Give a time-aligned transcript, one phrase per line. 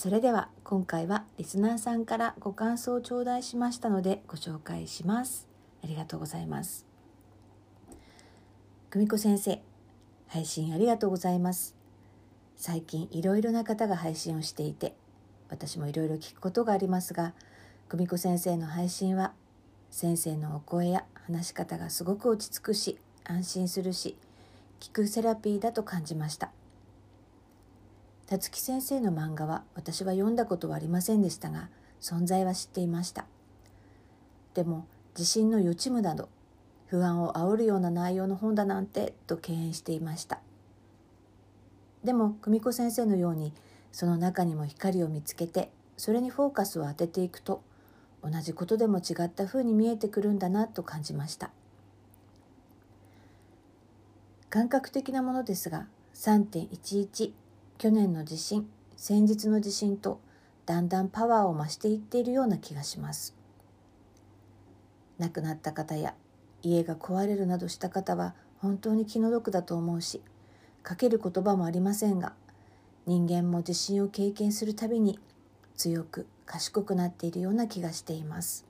[0.00, 5.46] それでは今回はリスナーさんからご感想を頂戴しましたのでご紹介します。
[5.84, 6.86] ありがとうございます
[8.90, 9.60] 久美子先生
[10.26, 11.76] 配信ありがとうございます。
[12.56, 14.94] 最近いろいろな方が配信をしていて
[15.50, 17.34] 私もいろいろ聞くことがありますが
[17.90, 19.34] 久美子先生の配信は
[19.90, 24.16] 先生のお声や話し方がすごく落ち着くし安心するし
[24.80, 26.52] 聞くセラピーだと感じました。
[28.30, 31.68] 辰木先生の漫画は私は読んだことはありませんでしたが
[32.00, 33.26] 存在は知っていました。
[34.54, 36.28] でも地震の予知夢など
[36.86, 40.38] 不安を煽るような内容の本だなんてと敬遠していました。
[42.04, 43.52] でも久美子先生のように
[43.90, 47.64] その中にも光を見つけてそれにフォーカスを当てていくと
[48.22, 51.50] 同じことでも違った風に見えてくるんだなと感じました。
[54.50, 57.32] 感覚的なものですが3.11
[57.80, 60.20] 去年の地震先日の地震と
[60.66, 63.34] だんだんパワーを増していっているような気がします。
[65.18, 66.12] 亡くなった方や
[66.62, 70.20] 家が壊れるなどした方は本当に気の毒だと思うし
[70.82, 72.34] かける言葉もありませんが
[73.06, 75.18] 人間も地震を経験するたびに
[75.74, 78.66] 強く賢くなっているような気がしています。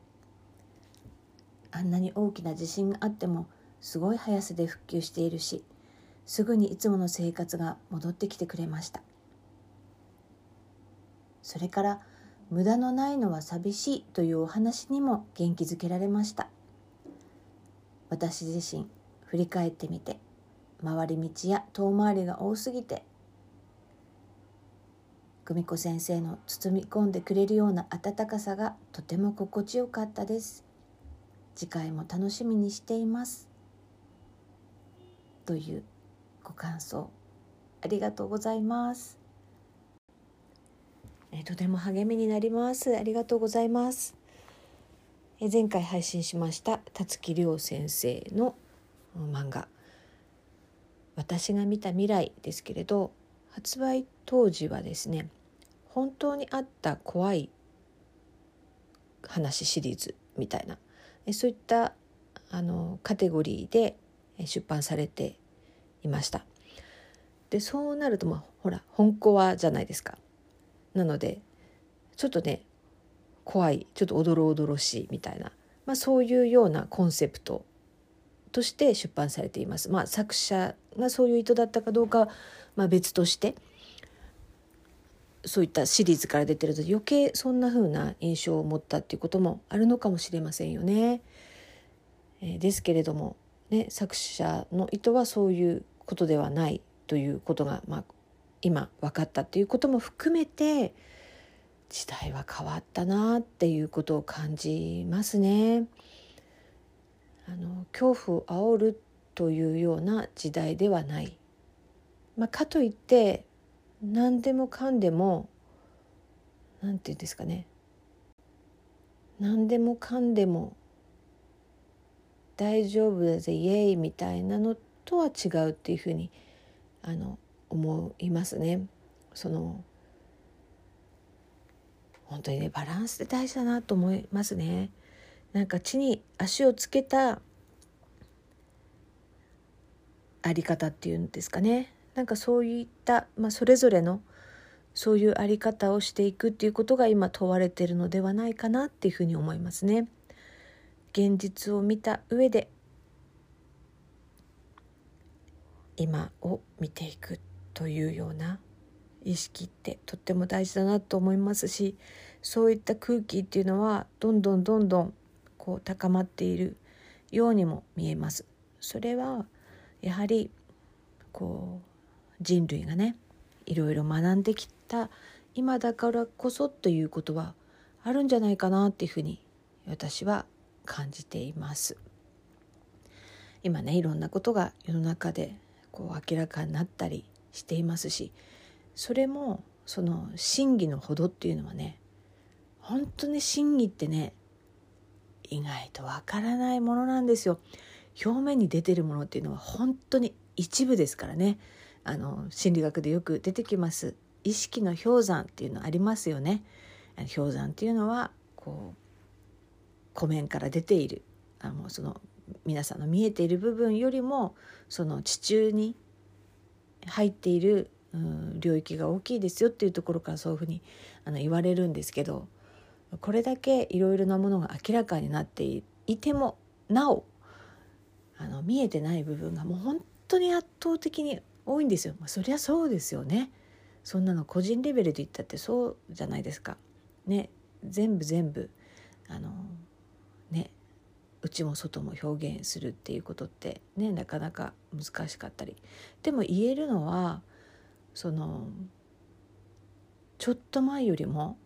[1.73, 3.49] あんなに大きな地震があっても
[3.81, 5.65] すごい速さで復旧しているし
[6.27, 9.03] すぐにいつもの生活が戻ってきてくれました。
[11.43, 12.01] それから
[12.51, 16.49] 無駄のないのは寂しいというお話にも元気づけられました。
[18.09, 18.89] 私自身
[19.27, 20.19] 振り返ってみて
[20.85, 23.05] 回り道や遠回りが多すぎて
[25.51, 30.65] 久美子先生の包み込んでくれるような温かさがとても心地よかったです。
[31.57, 33.49] 次回も楽しみにしています。
[35.47, 35.83] という
[36.51, 37.09] ご感想
[37.81, 39.17] ありがとうございます。
[41.31, 42.97] えとても励みになります。
[42.97, 44.17] ありがとうございます。
[45.39, 48.57] え前回配信しました辰木亮先生の
[49.17, 49.69] 漫画。
[51.15, 53.13] 私が見た未来ですけれど
[53.51, 55.29] 発売当時はですね
[55.85, 57.49] 本当にあった怖い
[59.23, 60.79] 話シリーズみたいな
[61.33, 61.93] そういった
[62.51, 63.97] あのカテゴリーで
[64.47, 65.40] 出版されて
[66.03, 66.45] いました
[67.51, 70.19] でそうなるとまあほら本コアじゃないですか
[70.95, 71.41] なので
[72.17, 72.63] ちょっとね
[73.45, 75.53] 怖いちょっとおどろおどろしいみたいな、
[75.87, 77.65] まあ、そういうようなコンセプト
[78.53, 79.89] として出版されています。
[79.91, 82.29] まあ、作者がそういう意図だったかどうか、
[82.77, 83.55] まあ、別として
[85.45, 91.23] そういったシリーズから出てると余計そんな風な印象を持ったっていうこともあるのかもしれませんよね。
[92.41, 93.37] え、ですけれども、
[93.71, 98.05] ね、作者の意図はそういうことではないということが、まあ、
[98.63, 100.93] 今分かったということも含めて
[101.89, 105.85] 時代は変わったなっていうことを感じますね。
[107.47, 109.03] あの恐怖を煽る
[109.37, 111.37] というような時代ではない。
[112.37, 113.45] まあ、かといって
[114.03, 115.49] 何でもかんでも
[116.83, 117.67] 何て言うんですかね
[119.39, 120.75] 何でもかんでも
[122.57, 124.77] 大丈夫だぜイエーイみたいなの
[125.11, 126.31] とは違うっていうふうに
[127.03, 127.37] あの
[127.69, 128.87] 思いますね。
[129.35, 129.83] その
[132.27, 134.91] 本当にねバランスって大事だなと思いますね。
[135.53, 137.41] なんか地に足をつけた
[140.43, 144.23] あり方っていうんですかねなんかそういった、まあ、それぞれの
[144.95, 150.07] そういうあり方をしていくっていうことが今問われてるのではないかなっていうふうに思いますね。
[151.13, 152.69] 現実を見た上で
[156.01, 157.41] 今を見ていく
[157.75, 158.59] というような
[159.23, 161.95] 意識ってとっても大事だなと思いますし
[162.41, 165.15] そういった空気っていうのはどんどんどんどん
[165.59, 166.79] こう高まっている
[167.31, 168.47] ようにも見えます。
[168.81, 169.45] それは
[170.01, 170.51] やはり
[171.33, 173.15] こう人類がね
[173.67, 175.11] いろいろ学んできた
[175.55, 177.55] 今だからこそということは
[178.03, 179.43] あるんじゃないかなっていうふうに
[179.87, 180.47] 私は
[180.87, 181.99] 感じています。
[183.63, 185.55] 今ねいろんなことが世の中で
[185.93, 188.33] こう明らかになったりしていますし
[188.95, 191.99] それもその真偽のほどっていうのはね
[192.81, 194.33] 本当に真偽ってね
[195.49, 197.59] 意外とわからないものなんですよ。
[198.25, 201.59] 表面に出てるものっていうのは本当に一部ですからね
[202.05, 204.15] あの心理学でよく出てきます
[204.45, 206.63] 意識の氷山っていうのありますよね
[207.35, 209.01] 氷山っていうのはこう
[210.15, 211.23] 湖面から出ている
[211.61, 212.21] あのその
[212.65, 214.55] 皆さんの見えている部分よりも
[214.89, 215.97] その地中に
[217.07, 220.83] 入っている、うん、領域が大きいですよっていうところからそういうふうに
[221.25, 222.49] あの言われるんですけど
[223.21, 225.83] これだけいろいろなものが明らかになってい
[226.17, 226.59] ても
[226.89, 227.25] なお
[228.39, 232.15] あの見えてない部分がもう本当に圧倒的に多いんですよ。
[232.19, 233.51] まあ、そりゃそうですよね。
[234.03, 236.77] そんなの個人レベルで言ったってそうじゃないですか。
[237.27, 237.51] ね
[237.85, 238.71] 全部全部
[239.29, 239.51] あの
[240.51, 240.71] ね
[241.43, 245.77] 内も外も表現するっていうことってねなかなか難しかったり
[246.23, 247.43] でも言えるのは
[248.15, 248.69] その
[250.39, 251.57] ちょっと前よりも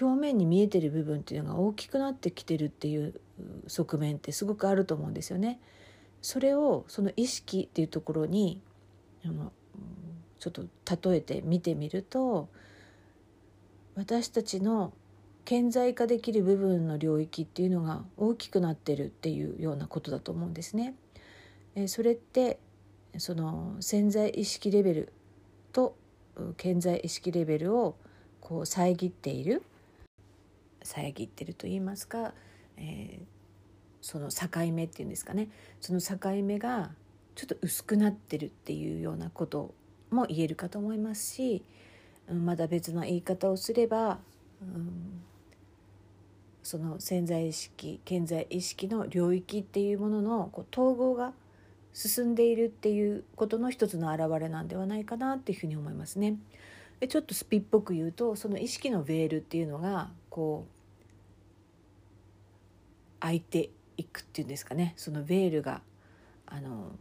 [0.00, 3.20] 表面に見えてる部分っていうのが大きくなってきてるっていう
[3.66, 5.60] 側面ってすごくあると思うんですよね。
[6.22, 8.62] それをその意識っていうところに
[9.24, 9.52] あの
[10.38, 12.48] ちょっと例えて見てみると
[13.96, 14.92] 私たちの
[15.50, 20.94] 顕在化できる部分の領域っていうのが大きくなってるっていうようなことだと思うんですね。
[21.74, 22.60] えそれって
[23.18, 25.12] その潜在意識レベル
[25.72, 25.96] と
[26.56, 27.96] 顕在意識レベルを
[28.40, 29.64] こう遮っている
[30.84, 32.32] 遮ってると言いますか、
[32.76, 33.24] えー、
[34.00, 35.48] その境目っていうんですかね
[35.80, 36.92] その境目が
[37.34, 39.74] ちょっと薄くなってるっていうようなこと
[40.12, 41.64] も言えるかと思いますし
[42.32, 44.20] まだ別の言い方をすれば、
[44.62, 45.24] うん、
[46.70, 51.32] その潜在意識健在意識の領域っていうもののこう統合が
[51.92, 56.36] 進んでいるっていうことの一つの表れなんではないかなっていうふうに思いますね。
[57.08, 60.64] ちょっとスピっぽく言うとその意識のベールっていうのがこ
[63.18, 65.82] う開いていくっていうんですかねそのベールが
[66.46, 66.92] あの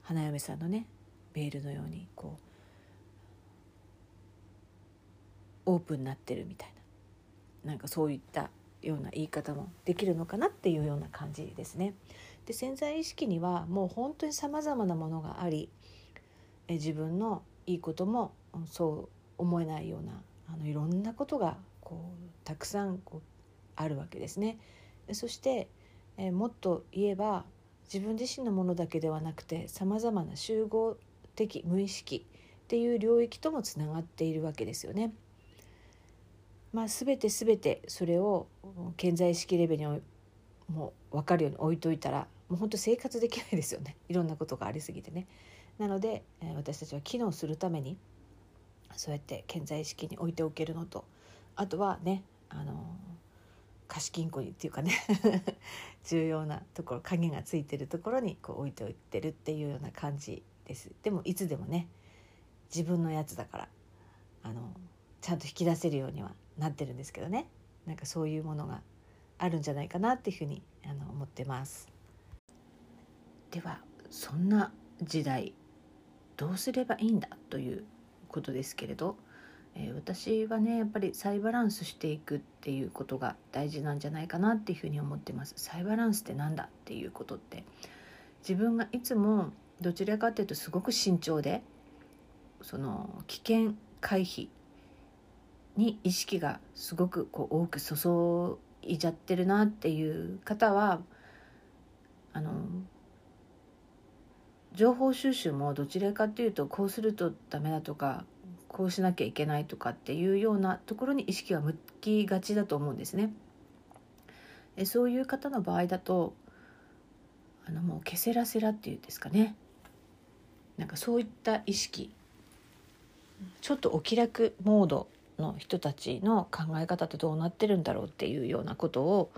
[0.00, 0.86] 花嫁さんのね
[1.34, 2.38] ベールのようにこ
[5.66, 6.79] うオープンになってるみたいな
[7.64, 8.50] なんかそういった
[8.82, 11.94] ような言い方もできるのかなっていうような感じですね。
[12.46, 15.68] で潜在意識にはもう本当にさまざまなものがあり
[16.70, 18.32] え自分のいいことも
[18.66, 19.08] そ
[19.38, 23.20] う思えないようなあのいろんなことがこうたくさんこう
[23.74, 24.58] あるわけですね。
[25.12, 25.68] そして、
[26.16, 27.44] えもっと言えば
[27.92, 30.96] 自分自身のものだけではなくてさまざまな集合
[31.34, 32.24] 的無意識
[32.62, 35.12] っていう領域ともつながっているわけですよね。
[36.72, 38.46] まあ、全て全てそれを
[38.96, 40.00] 健在意識レベルに
[40.68, 45.26] もう分かるように置いといたらもう本当生活できないですよね いろんなことがありすぎてね。
[45.78, 46.24] なので、
[46.56, 47.96] 私たちは機能するために
[48.96, 51.06] そうやって健在意識に置いておけるのと
[51.56, 52.96] あとはねあの
[53.88, 54.92] 貸金庫にっていうかね
[56.04, 61.88] 重要なところ鍵がついてるところにこう置いておいてるっていうような感じですでもいつでもね
[62.74, 63.68] 自分のやつだから
[64.42, 64.74] あの
[65.20, 67.46] ちゃんと引き出せるようにはなってるんですけどね。
[67.86, 68.82] なんかそういうものが
[69.38, 71.88] あるんじゃないかなっていうふうにあの思ってます。
[73.50, 73.80] では
[74.10, 74.72] そんな
[75.02, 75.54] 時代
[76.36, 77.84] どうすればいいんだという
[78.28, 79.16] ことですけれど
[79.74, 85.54] えー、私はねやっぱり再バランスしていくっていうことが大事なんじゃないかなっていうふうに思ってます。
[85.56, 87.64] 再バランスって何だっていうことって。
[88.40, 89.52] 自分がいつも
[89.82, 91.62] どちらかというとすごく慎重で
[92.62, 94.48] その危険回避
[95.80, 101.00] に意識がすごくこう多く注いじゃってるなっていう方は
[102.32, 102.52] あの
[104.74, 108.24] 情報収集もどちらかというとこうするとダメだとか
[108.68, 113.32] こうしなきゃいけないとかっていうようなところに意識が向きがちだと思うんですね。
[114.76, 116.34] えそういう方の場合だと
[117.66, 119.56] あのもうケセラセラっていうんですかね
[120.76, 122.10] なんかそういった意識
[123.60, 125.08] ちょっとお気楽モード
[125.40, 129.30] の人たちの考え方ってどうなってるんだろうっていうようなことを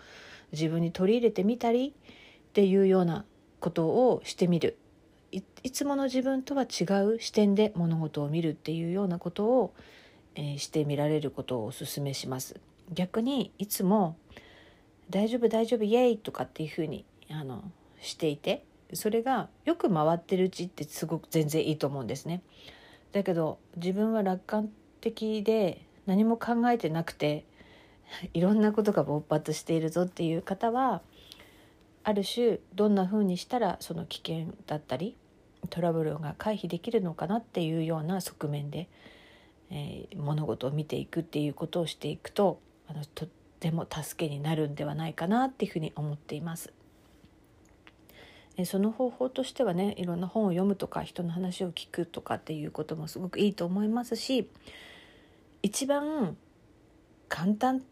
[0.53, 3.25] 自分に取り入れてみたりっていうような
[3.61, 4.77] ことをしてみる
[5.63, 9.73] いつもの自分とは違う視点で物事を見るっていうようなことを、
[10.35, 12.61] えー、してみられることをお勧めします。
[12.93, 14.17] 逆にいつも
[15.09, 17.63] 「大丈夫大丈夫イエイ!」とかっていうふうにあの
[18.01, 22.43] していてそれがよく回ってるうちってすごく全然いいと思うんですね。
[23.13, 27.45] だけど自分は楽観的で何も考えてなくて
[28.35, 31.03] いろんなことが勃発しているぞっていう方は
[32.05, 35.17] ある種どんな風にしたらその危険だったり
[35.71, 38.89] トラブルが回避できるのかなっていうような側面で、
[39.71, 43.29] えー、物事を見ていくっていうことをしていくとあのとっ
[43.61, 46.73] ても助けになるんではないかなっていうふうに思っています。
[48.67, 54.47] その方法としてはねいろんな本を読むとか人の話を聞くとかっていうこともすごくいいと思いますし
[55.63, 56.37] 一番
[57.29, 57.83] 簡単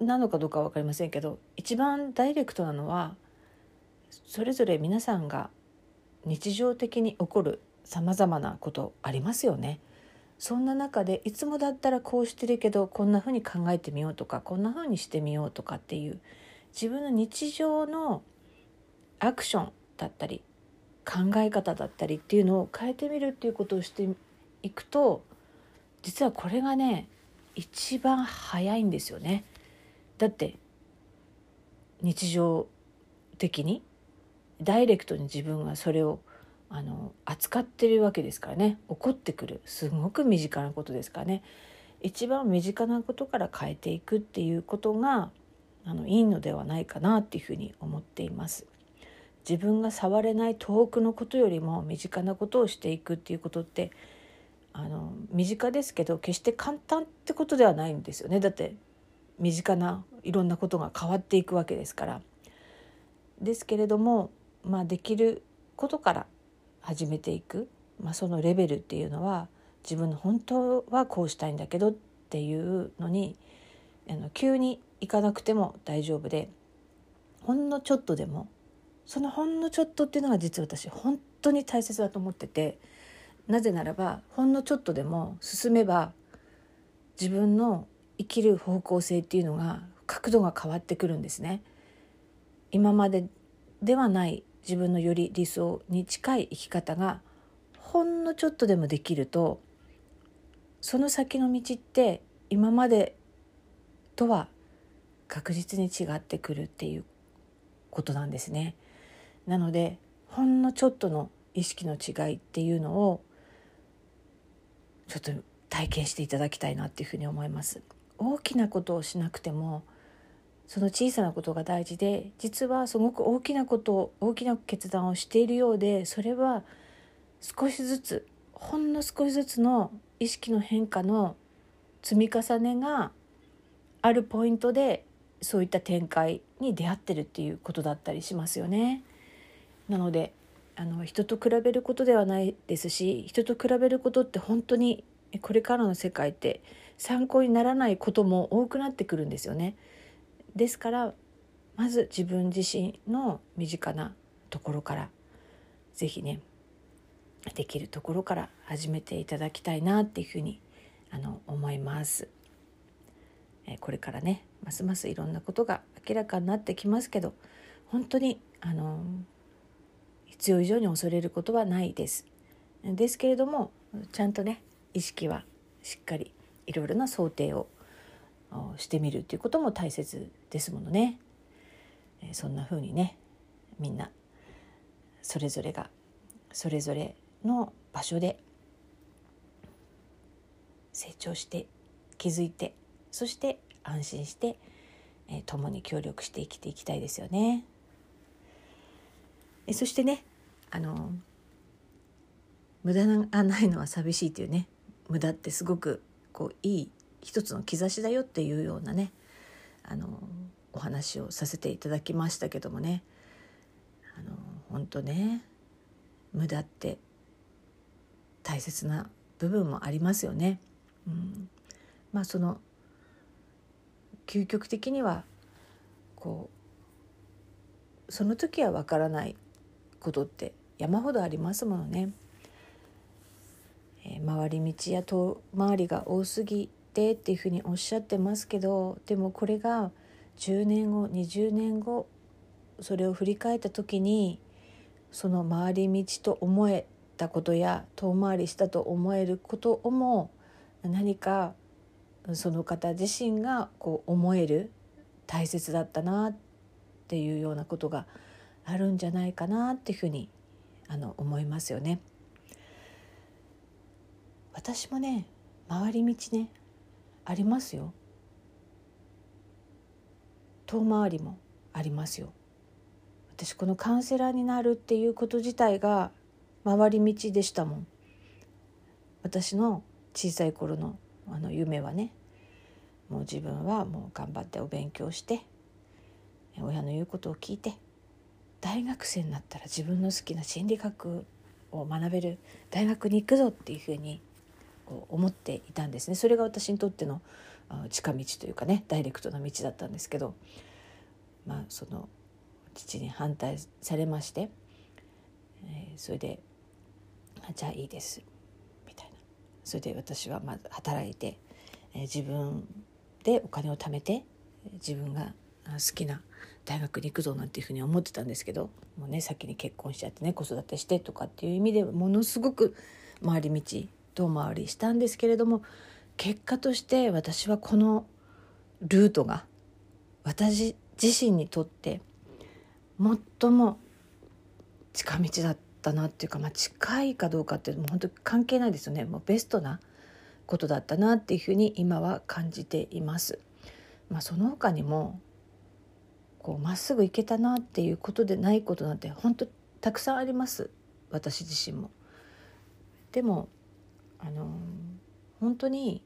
[0.00, 3.14] なのかどうか分かりませんけど一番ダイレクトなのは
[4.26, 5.50] それぞれ皆さんが
[6.24, 9.80] 日常的に起こるさまざまなことありますよね。
[10.38, 16.18] そんな中でいつもだったらこうしてるけどこんな風に考えてみようとかこんな風にしてみようとかっていう
[16.72, 18.22] 自分の日常の
[19.18, 20.42] アクションだったり
[21.04, 24.08] 考え方だったりっていうのを変えてみるっていうことをして
[24.62, 25.24] いくと
[26.02, 27.08] 実はこれがね
[27.54, 29.44] 一番早いんですよね。
[30.18, 30.56] だって
[32.02, 32.66] 日常
[33.38, 33.82] 的に
[34.62, 36.20] ダイレクトに自分がそれを
[36.68, 41.42] あの扱ってるわけですからね起こってくるすごく身近なことですからね
[42.00, 45.30] 一番身近なことから変えていくっていうことが
[45.84, 48.66] あのいいのではないかなっていうふうに思っています。
[49.48, 53.90] 自分が触れない遠くのことよりも身近なことをしていくっていうことって
[54.72, 58.76] あの身近ですけど決して簡単ってことではないんですよねだって
[59.38, 62.20] 身近ないろんなことが変わっていくわけですから。
[63.40, 64.30] ですけれども、
[64.64, 65.42] まあ、できる
[65.76, 66.26] ことから
[66.82, 67.68] 始めていく、
[68.02, 69.48] まあ、そのレベルっていうのは
[69.82, 73.36] 自分の本当はこうしたいんだけどっていうのに
[74.08, 76.50] あの急に行かなくても大丈夫で
[77.42, 78.48] ほんのちょっとでも
[79.06, 82.78] そのほんのちょっとっていうのが実は私本当に大切だと思ってて
[83.50, 86.12] なぜならばほんのちょっとでも進めば
[87.20, 91.62] 自分の生きる方向性っていうのが角度が変わってくるんですね。
[92.70, 93.26] 今まで
[93.82, 97.22] ではない自分のより理想に近い生き方が
[97.76, 99.60] ほんのちょっとでもできると
[100.80, 103.16] その先の道って今まで
[104.14, 104.48] とは
[105.26, 107.04] 確実に違ってくるっていう
[107.90, 108.76] ことなんですね。
[109.48, 113.24] なのでほんのちょっとの意識の違いっていうのを
[115.10, 117.82] ちょっと体験していただきたいなっていうふうに思います。
[118.18, 119.82] 大きなことをしなくても
[120.66, 126.62] その小さなことが大事で実はすごく大きなこと大きな決断をしているようでそれは
[127.40, 129.90] 少しずつほんの少しずつの
[130.20, 131.34] 意識の変化の
[132.02, 133.10] 積み重ねが
[134.02, 135.04] あるポイントで
[135.42, 139.02] そういった展開に出会ってるっていうことだったりしますよね。
[139.88, 140.34] なので
[140.80, 145.04] あの人と比べることではないですし人と比べることって本当に
[145.42, 146.62] これからの世界って
[146.96, 149.76] 参考にならないことも多くなってくるんですよね。
[150.56, 151.12] ですから
[151.76, 154.14] まず自分自身の身近な
[154.48, 155.10] ところから
[155.92, 156.40] 是非ね
[157.54, 160.62] できるところから始めていただきたいなっていうふうに
[161.10, 162.26] あの思います。
[163.80, 167.34] これからねますますいろんなことが明らかになってきますけど
[167.88, 169.04] 本当にあの
[170.40, 172.24] 必要以上に恐れることはないです。
[172.82, 173.72] ですけれども
[174.10, 174.62] ちゃんとね
[174.94, 175.44] 意識は
[175.82, 176.32] しっかり
[176.66, 177.66] いろいろな想定を
[178.78, 181.18] してみるっていうことも大切ですものね。
[182.32, 183.18] そんな風にね
[183.78, 184.10] みんな
[185.20, 185.90] それぞれが
[186.52, 188.38] それぞれの場所で
[190.94, 191.66] 成長して
[192.16, 192.74] 気づいて
[193.10, 194.58] そして安心して、
[195.28, 197.64] え共に協力して生きていきたいですよね。
[199.66, 200.24] えそしてね
[200.70, 201.12] あの
[202.82, 204.68] 無駄がないのは寂しいというね
[205.08, 206.90] 無駄ってすごくこういい
[207.22, 209.12] 一つの兆しだよっていうようなね
[209.82, 210.06] あの
[210.72, 213.02] お話をさせていただきましたけどもね
[214.18, 214.36] あの
[214.70, 215.42] 本当ね
[216.32, 216.98] 無駄って
[218.42, 220.60] 大切な部分もありますよね。
[221.06, 221.48] うん、
[222.12, 222.60] まあその
[224.26, 225.24] 究極的には
[226.14, 226.48] こ
[228.08, 229.36] うその時はわからない
[229.98, 232.08] ことって山ほどありますものね。
[234.02, 239.90] えー、回り道や遠回りが多すぎてっていうふうにおっしゃってますけどでもこれが
[240.38, 242.06] 10年後20年後
[242.80, 244.40] それを振り返った時に
[245.12, 246.86] その回り道と思え
[247.18, 250.30] たことや遠回りしたと思えることをも
[250.82, 251.52] 何か
[252.32, 254.70] その方自身がこう思える
[255.26, 256.36] 大切だったなっ
[257.06, 258.06] ていうようなことが
[258.64, 260.30] あるんじゃないかなっていうふうに
[260.90, 262.00] あの思いますよね。
[264.52, 265.24] 私もね
[265.68, 266.50] 回り道ね
[267.24, 267.94] ありますよ。
[270.66, 271.38] 遠回りも
[271.72, 272.32] ありますよ。
[273.36, 276.10] 私このカウンセラーになるっていうこと自体が
[276.64, 277.86] 回り道でしたもん。
[279.22, 280.98] 私の小さい頃の
[281.30, 282.12] あの夢はね
[283.08, 285.42] もう自分はもう頑張ってお勉強して
[286.60, 287.74] 親の言うことを聞いて
[288.60, 291.24] 大学生になったら自分の好きな心理学
[291.72, 292.38] を学べる
[292.70, 294.20] 大学に行くぞっていうふうに
[294.84, 296.14] こう思っていたんですね。
[296.14, 297.20] それが私にとっての
[297.90, 300.34] 近道というかねダイレクトな道だったんですけど
[301.46, 302.08] まあその
[302.74, 304.50] 父に反対されまして、
[305.66, 306.40] えー、それで
[307.54, 308.22] 「じゃあいいです」
[308.86, 309.12] みたいな。
[309.64, 311.38] それで私はまず働いて、
[311.94, 312.66] えー、自分
[313.22, 314.24] でお金を貯めて
[314.74, 315.32] 自分が
[315.64, 316.22] 好きな
[316.70, 322.76] 大学に行くぞなんていうふうに思ってたんですけどもうね先に結婚しちゃってね子育てしてとかっていう意味でものすごく
[323.26, 323.80] 回り道
[324.14, 325.62] 遠回りしたんですけれども
[326.16, 328.06] 結果として私はこの
[328.82, 329.44] ルートが
[330.22, 332.02] 私自身にとって
[333.40, 333.80] 最も
[334.92, 339.80] 近道だったなっていうか、まあ、近いかどうかってもう本当関係ないですよねもうベストな
[340.46, 343.40] ことだったなっていうふうに今は感じています。
[344.08, 345.20] まあ、その他にも
[346.42, 349.46] こうまっすぐ行けたなっていうことでないことなんて本当
[349.80, 350.70] たくさんあります
[351.10, 351.90] 私自身も。
[353.12, 353.48] でも
[354.18, 354.48] あの
[355.40, 356.02] 本当に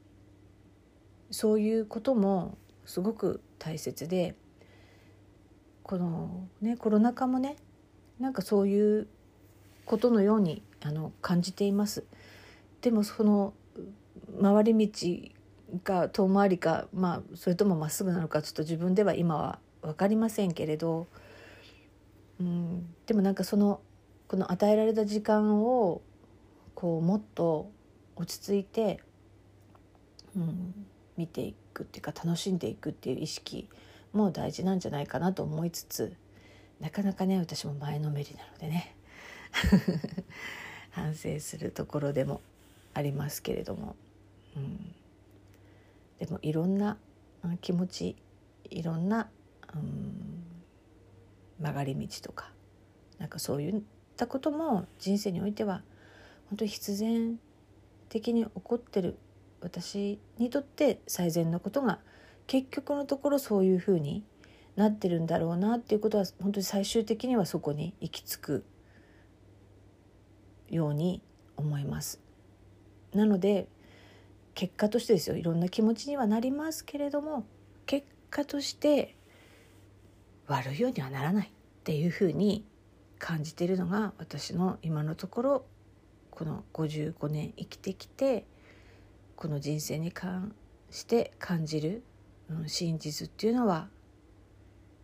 [1.31, 4.35] そういうこともすごく大切で
[5.83, 7.55] このねコロナ禍もね
[8.19, 9.07] なんかそういう
[9.85, 12.03] ことのようにあの感じています。
[12.81, 13.53] でもその
[14.41, 21.07] 回り道か遠回りか、まあ、それともまっすぐなのかちょっと自分では今は分かりませんけれど、
[22.39, 23.81] うん、でもなんかその
[24.27, 26.01] この与えられた時間を
[26.73, 27.71] こうもっと
[28.15, 28.99] 落ち着いて、
[30.35, 30.85] うん、
[31.17, 33.69] 見ていくっていうか楽しんでいくっていう意識
[34.13, 36.15] も大事なんじゃないかなと思いつつ
[36.79, 38.95] なかなかね私も前のめりなのでね。
[40.91, 42.41] 反省するところでも
[42.93, 43.95] ありますけれども、
[44.55, 44.95] うん、
[46.19, 46.97] でもいろんな
[47.61, 48.15] 気持ち
[48.69, 49.29] いろんな
[51.59, 52.51] 曲がり道とか
[53.19, 53.81] なんかそういっ
[54.17, 55.81] たことも人生においては
[56.49, 57.39] 本当に必然
[58.09, 59.17] 的に起こってる
[59.61, 61.99] 私にとって最善のことが
[62.47, 64.23] 結局のところそういうふうに
[64.75, 68.65] なってるんだろうなっていうことは本当に最終的にはそこに行き着く
[70.69, 71.21] ように
[71.55, 72.19] 思います。
[73.13, 73.67] なので
[74.53, 77.45] 結果としてですよいろんな気持ちにはなりますけれども
[77.85, 79.14] 結果として
[80.47, 81.49] 悪いようにはならないっ
[81.83, 82.65] ていうふうに
[83.19, 85.65] 感じているのが私の今のところ
[86.29, 88.45] この55年生きてきて
[89.35, 90.53] この人生に関
[90.91, 92.03] して感じる、
[92.49, 93.87] うん、真実っていうのは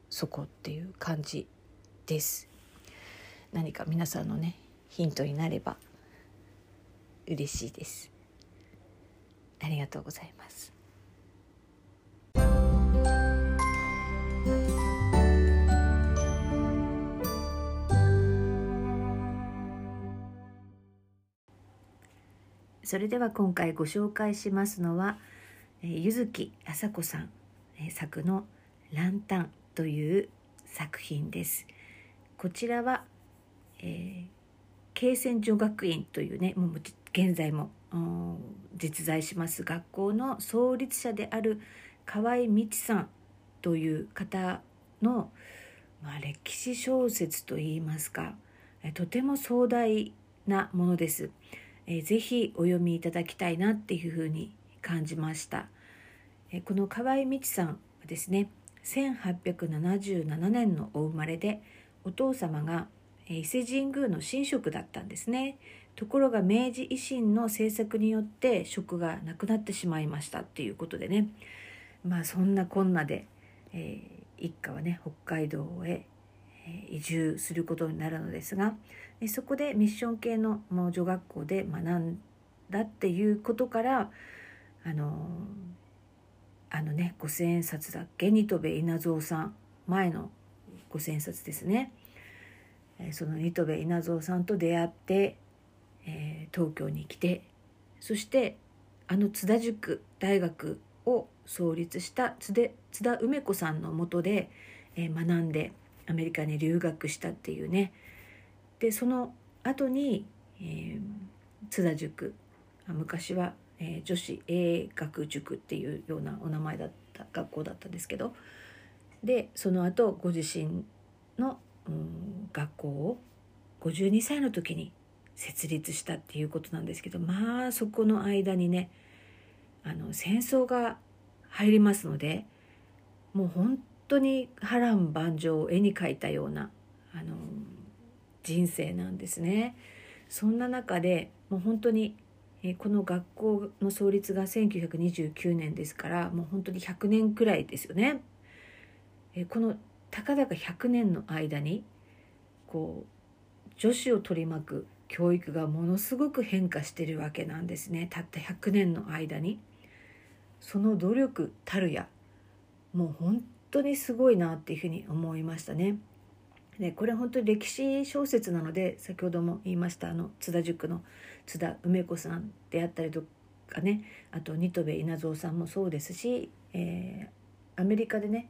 [0.09, 1.47] そこっていう感じ
[2.05, 2.49] です。
[3.53, 4.57] 何か皆さんのね
[4.89, 5.77] ヒントになれば
[7.27, 8.11] 嬉しいです。
[9.61, 10.80] ありがとうございます。
[22.91, 25.17] それでは今回ご紹介しますのは、
[25.81, 27.29] 柚木麻子さん、
[27.89, 28.45] 作の
[28.91, 30.27] 「ランタン」という
[30.65, 31.65] 作品です。
[32.37, 33.05] こちらは、
[33.79, 34.27] えー、
[34.93, 36.81] 慶泉女学院というねもう
[37.13, 37.69] 現在も
[38.75, 41.61] 実在します学校の創立者である
[42.05, 43.09] 河合道さん
[43.61, 44.61] という方
[45.01, 45.31] の、
[46.03, 48.35] まあ、歴史小説といいますか
[48.95, 50.11] とても壮大
[50.45, 51.29] なものです。
[51.91, 55.67] えー、ぜひお読みいただきたいなっていうふうに感じました。
[56.49, 57.75] えー、この河合道さんは
[58.07, 58.49] ですね
[58.85, 61.61] 1877年のお生まれで
[62.05, 62.87] お父様が
[63.27, 65.57] 伊勢神宮の神職だったんですね。
[65.97, 71.27] ところが明治維新の政策によって職がなくなってしまいましたっていうことでね
[72.07, 73.27] まあそんなこんなで、
[73.73, 76.05] えー、一家はね北海道へ
[76.89, 78.75] 移住することになるのですが
[79.27, 82.19] そこでミッション系の女学校で学ん
[82.69, 84.09] だっていうことから
[84.83, 85.27] あの
[86.69, 88.31] あのね五千円札だっけ？
[88.31, 89.55] ニトベ稲造さん。
[89.87, 90.29] 前の
[90.89, 91.91] 五千円札ですね。
[93.11, 95.37] そのニトベ稲造さんと出会って、
[96.05, 97.41] えー、東京に来て
[97.99, 98.57] そして
[99.07, 102.71] あの津田塾大学を創立した津
[103.03, 104.49] 田梅子さんのもとで、
[104.95, 105.73] えー、学んで
[106.07, 107.91] アメリカに留学したっていうね。
[108.79, 109.33] でその
[109.63, 110.25] 後に、
[110.59, 111.01] えー、
[111.69, 112.33] 津田塾。
[112.87, 118.33] 昔は、えー、女子英学塾っていうようなお名前だった学校だったんですけど。
[119.23, 120.83] でその後ご自身
[121.37, 123.17] の、うん、学校を
[123.81, 124.91] 52歳の時に
[125.35, 128.89] 設立したっていうことなんですけどまあそこの間にね
[129.83, 130.97] あの戦争が
[131.49, 132.45] 入りますので
[133.33, 133.79] もう本
[134.11, 136.69] 当に波乱万丈を絵に描いたような
[137.13, 137.35] あの
[138.43, 139.75] 人生なんですね。
[140.27, 142.17] そんな中でもう本当に
[142.77, 148.21] この学校の創立が1929年ですからもう本当に100年くらいですよね。
[149.47, 149.75] この
[150.09, 151.83] たかだか100年の間に
[152.67, 159.59] こう女子を取り巻く教育がものすごく変化してるわけなんですねたった100年の間に。
[160.59, 162.07] その努力たるや
[162.93, 165.97] もう本当にすごいなっていうふうに思いましたね。
[166.79, 171.01] でこれ本当に歴史小説なので先ほども言いましたあの津田塾の
[171.45, 173.23] 津田梅子さんであったりと
[173.67, 178.49] かねあと新渡戸稲造さんもそうですし、えー、アメリカでね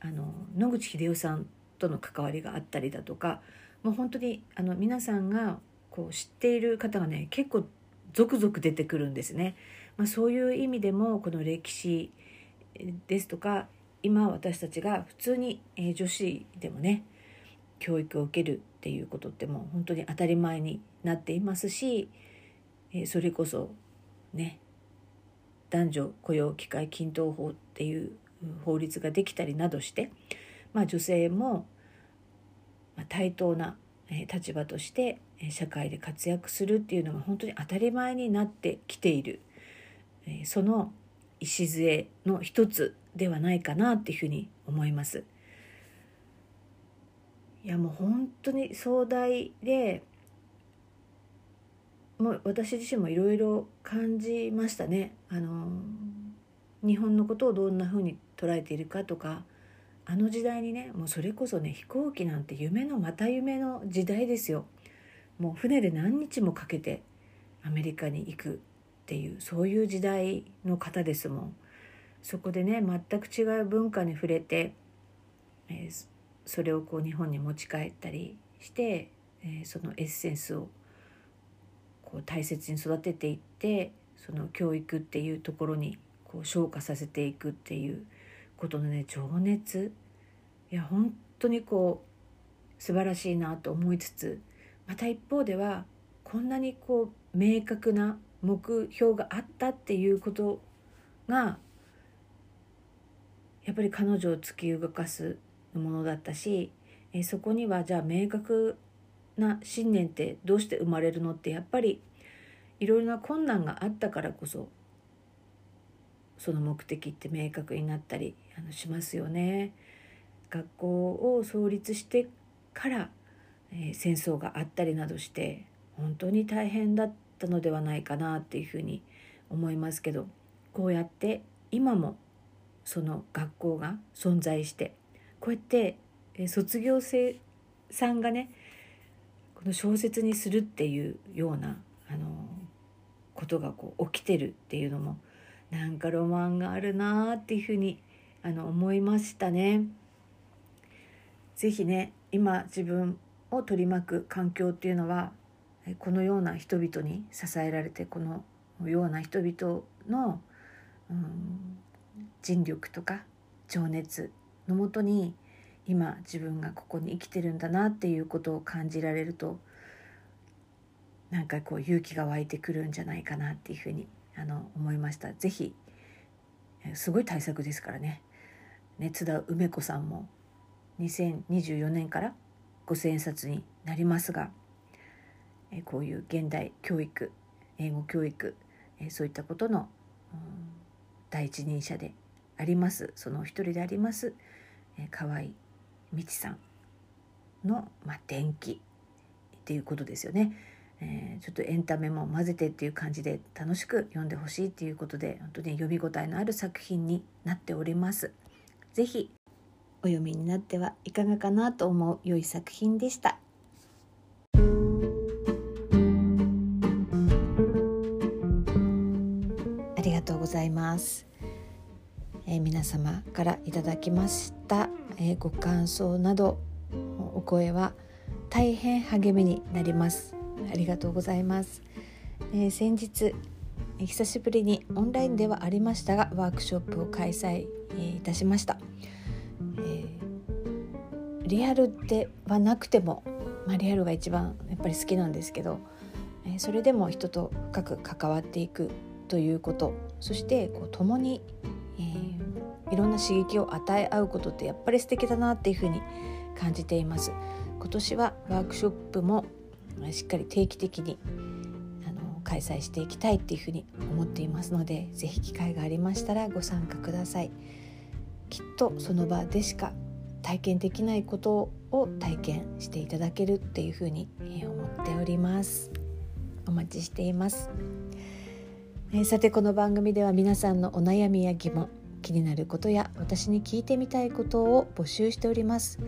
[0.00, 1.46] あの野口英世さん
[1.78, 3.40] との関わりがあったりだとか
[3.82, 5.58] もう本当にあの皆さんが
[5.90, 7.64] こう知っている方がね結構
[8.12, 9.54] 続々出てくるんですね。
[9.96, 12.10] まあ、そういう意味でもこの歴史
[13.08, 13.66] ですとか
[14.02, 17.04] 今私たちが普通に、え女子でもね
[17.78, 22.08] 教育を受けるっていうことってもう本当に当たり前になっていますし、
[22.92, 23.70] えそれこそ
[24.32, 24.60] ね
[25.70, 28.12] 男女雇用機会均等法っていう
[28.64, 30.10] 法律ができたりなどして、
[30.72, 31.66] まあ、女性も
[33.08, 33.76] 対等な
[34.32, 39.40] 立場として社会で活躍するっていうのが本当に当たり前になってきている。
[40.44, 40.92] その
[41.40, 45.24] 礎の一つではないかなっていうふうに思います。
[47.64, 50.02] いやもう本当に壮大で
[52.18, 55.14] もう私自身もいろいろ感じましたね。
[55.28, 55.68] あの
[56.82, 59.42] 日本のことをどんなふうに捉えているかとか
[60.06, 64.64] あの時代にねもうそれこそね飛行機なんて夢のまた夢の時代ですよ。
[65.38, 67.02] もう船で何日もかけて
[67.62, 68.58] アメリカに行くっ
[69.06, 71.56] ていうそういう時代の方ですもん。
[72.28, 74.74] そこでね全く違う文化に触れて、
[75.70, 76.06] えー、
[76.44, 79.10] それをこう日本に持ち帰ったりして、
[79.42, 80.68] えー、そのエッセンスを
[82.02, 88.04] こう大切に育てていってその教育っていうところにこう昇華させていくっていう
[88.58, 89.90] ことのね情熱
[90.70, 92.02] いや本当にこ
[92.78, 94.38] う素晴らしいなと思いつつ
[94.86, 95.86] また一方では
[96.24, 100.60] こんなにこう明確な目標があったっていうこと
[101.26, 101.56] が
[103.68, 105.36] やっぱり彼女を突き動かす
[105.74, 106.70] ものだったし
[107.12, 108.78] えそこにはじゃあ明確
[109.36, 112.00] な信念ってどうして生まれるのってやっぱり
[112.80, 114.68] いろいろな困難があったからこそ
[116.38, 119.72] その目的って明確になったりあのしますよね。
[120.48, 122.26] 学校を創立して
[122.72, 123.10] から、
[123.70, 125.66] えー、戦争があったりなどして
[125.98, 129.02] 本当に大変だったのではないかなっていうふうに
[129.50, 130.26] 思いますけど
[130.72, 132.16] こうやって今も
[132.88, 134.94] その学校が存在して
[135.40, 135.98] こうやって、
[136.36, 137.36] え、卒業生
[137.90, 138.48] さんがね
[139.54, 141.76] この小説にするっていうような
[142.08, 142.48] あの
[143.34, 145.18] ことがこう起きてるっていうのも
[145.70, 148.02] なんかロマンがあるなっていうふうに
[148.42, 149.82] あの思いましたね。
[151.56, 153.18] 是非ね今自分
[153.50, 155.32] を取り巻く環境っていうのは
[155.98, 158.44] このような人々に支えられてこの
[158.88, 160.40] ような人々の、
[161.10, 161.78] うん、
[162.42, 163.22] 尽力とか
[163.68, 164.30] 情熱
[164.66, 165.34] のもとに
[165.86, 169.58] 今自分がここに生きてるんだなっていうことを感じられると
[171.30, 175.32] なんかこう勇気が湧いてくるんじゃないかなっていうふうにあの思いました。
[175.32, 175.74] 是非
[176.94, 178.22] すごい対策ですからね。
[178.98, 180.28] ね津田梅子さんも
[181.00, 182.34] 2024年から
[182.86, 184.50] 5,000円札になりますが
[185.84, 187.30] こういう現代教育
[187.78, 188.54] 英語教育
[189.10, 189.88] そういったことの、
[191.30, 192.14] 第一人者で
[192.58, 194.34] ありますその一人であります
[195.10, 195.42] 河合
[196.12, 196.58] 美智さん
[197.64, 198.80] の、まあ、伝記
[199.56, 200.52] っていうことですよね。
[201.00, 208.32] えー、ちょっとエンタメも混ぜてっていう感じで楽しく読んでほしいっていうことで本当に読み応えのある作品になっております。
[208.94, 209.30] ぜひ
[210.02, 213.38] お読みになってはいかがかなと思う良い作品でした。
[219.96, 221.27] ありがとうございます。
[222.50, 226.58] えー、皆様からいただきました、えー、ご感想など
[227.34, 227.92] お声は
[228.48, 230.34] 大変励みになります。
[230.72, 231.82] ありがとうございます、
[232.54, 233.34] えー、先日
[233.98, 237.66] 久しぶりにオンラインではありましたがワークショップを開催、
[238.16, 238.78] いたしました、
[239.78, 243.22] えー、リアルではなくても、
[243.66, 245.80] まあ、リアルが一番やっぱり好きなんですけど、
[246.46, 248.90] えそれでも人と深く関わっていく
[249.28, 251.42] ということそしてこう共に、
[251.98, 252.27] えー、
[252.90, 256.00] いろんな刺激を与え合うことってやっぱり素敵だなっていうふうに
[256.56, 257.32] 感じています。
[257.78, 259.44] 今年はワークショップも
[260.10, 261.18] しっかり定期的に
[262.06, 267.50] あの開催していきたいっていうふうに思っていますので是非機会がありましたらご参加ください。
[268.50, 269.92] きっとその場でしか
[270.42, 274.28] 体験できないことを体験していただけるっていうふうに
[274.64, 275.90] 思っております。
[276.68, 277.70] お待ちしています、
[279.12, 281.88] えー、さてこの番組では皆さんのお悩みや疑問
[282.22, 285.98] 気になることや私に聞いてみたいことを募集しております。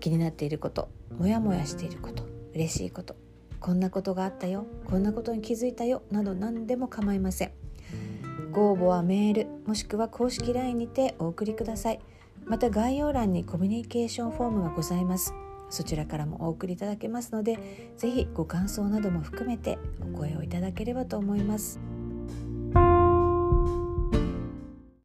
[0.00, 3.16] 気になっていることモヤモヤしていること嬉しいこと
[3.58, 7.52] こんなことがあったよこんなことに気づいたよなど何でも構いません。
[8.52, 12.00] ご応募はメールもしくは公式 LINE にてお送りください。
[12.44, 15.34] また概要欄にコミュニケーションフォームがございます。
[15.70, 21.97] そちらからもお送りいただけますので是非ご感想なども含めてお声をいただければと思います。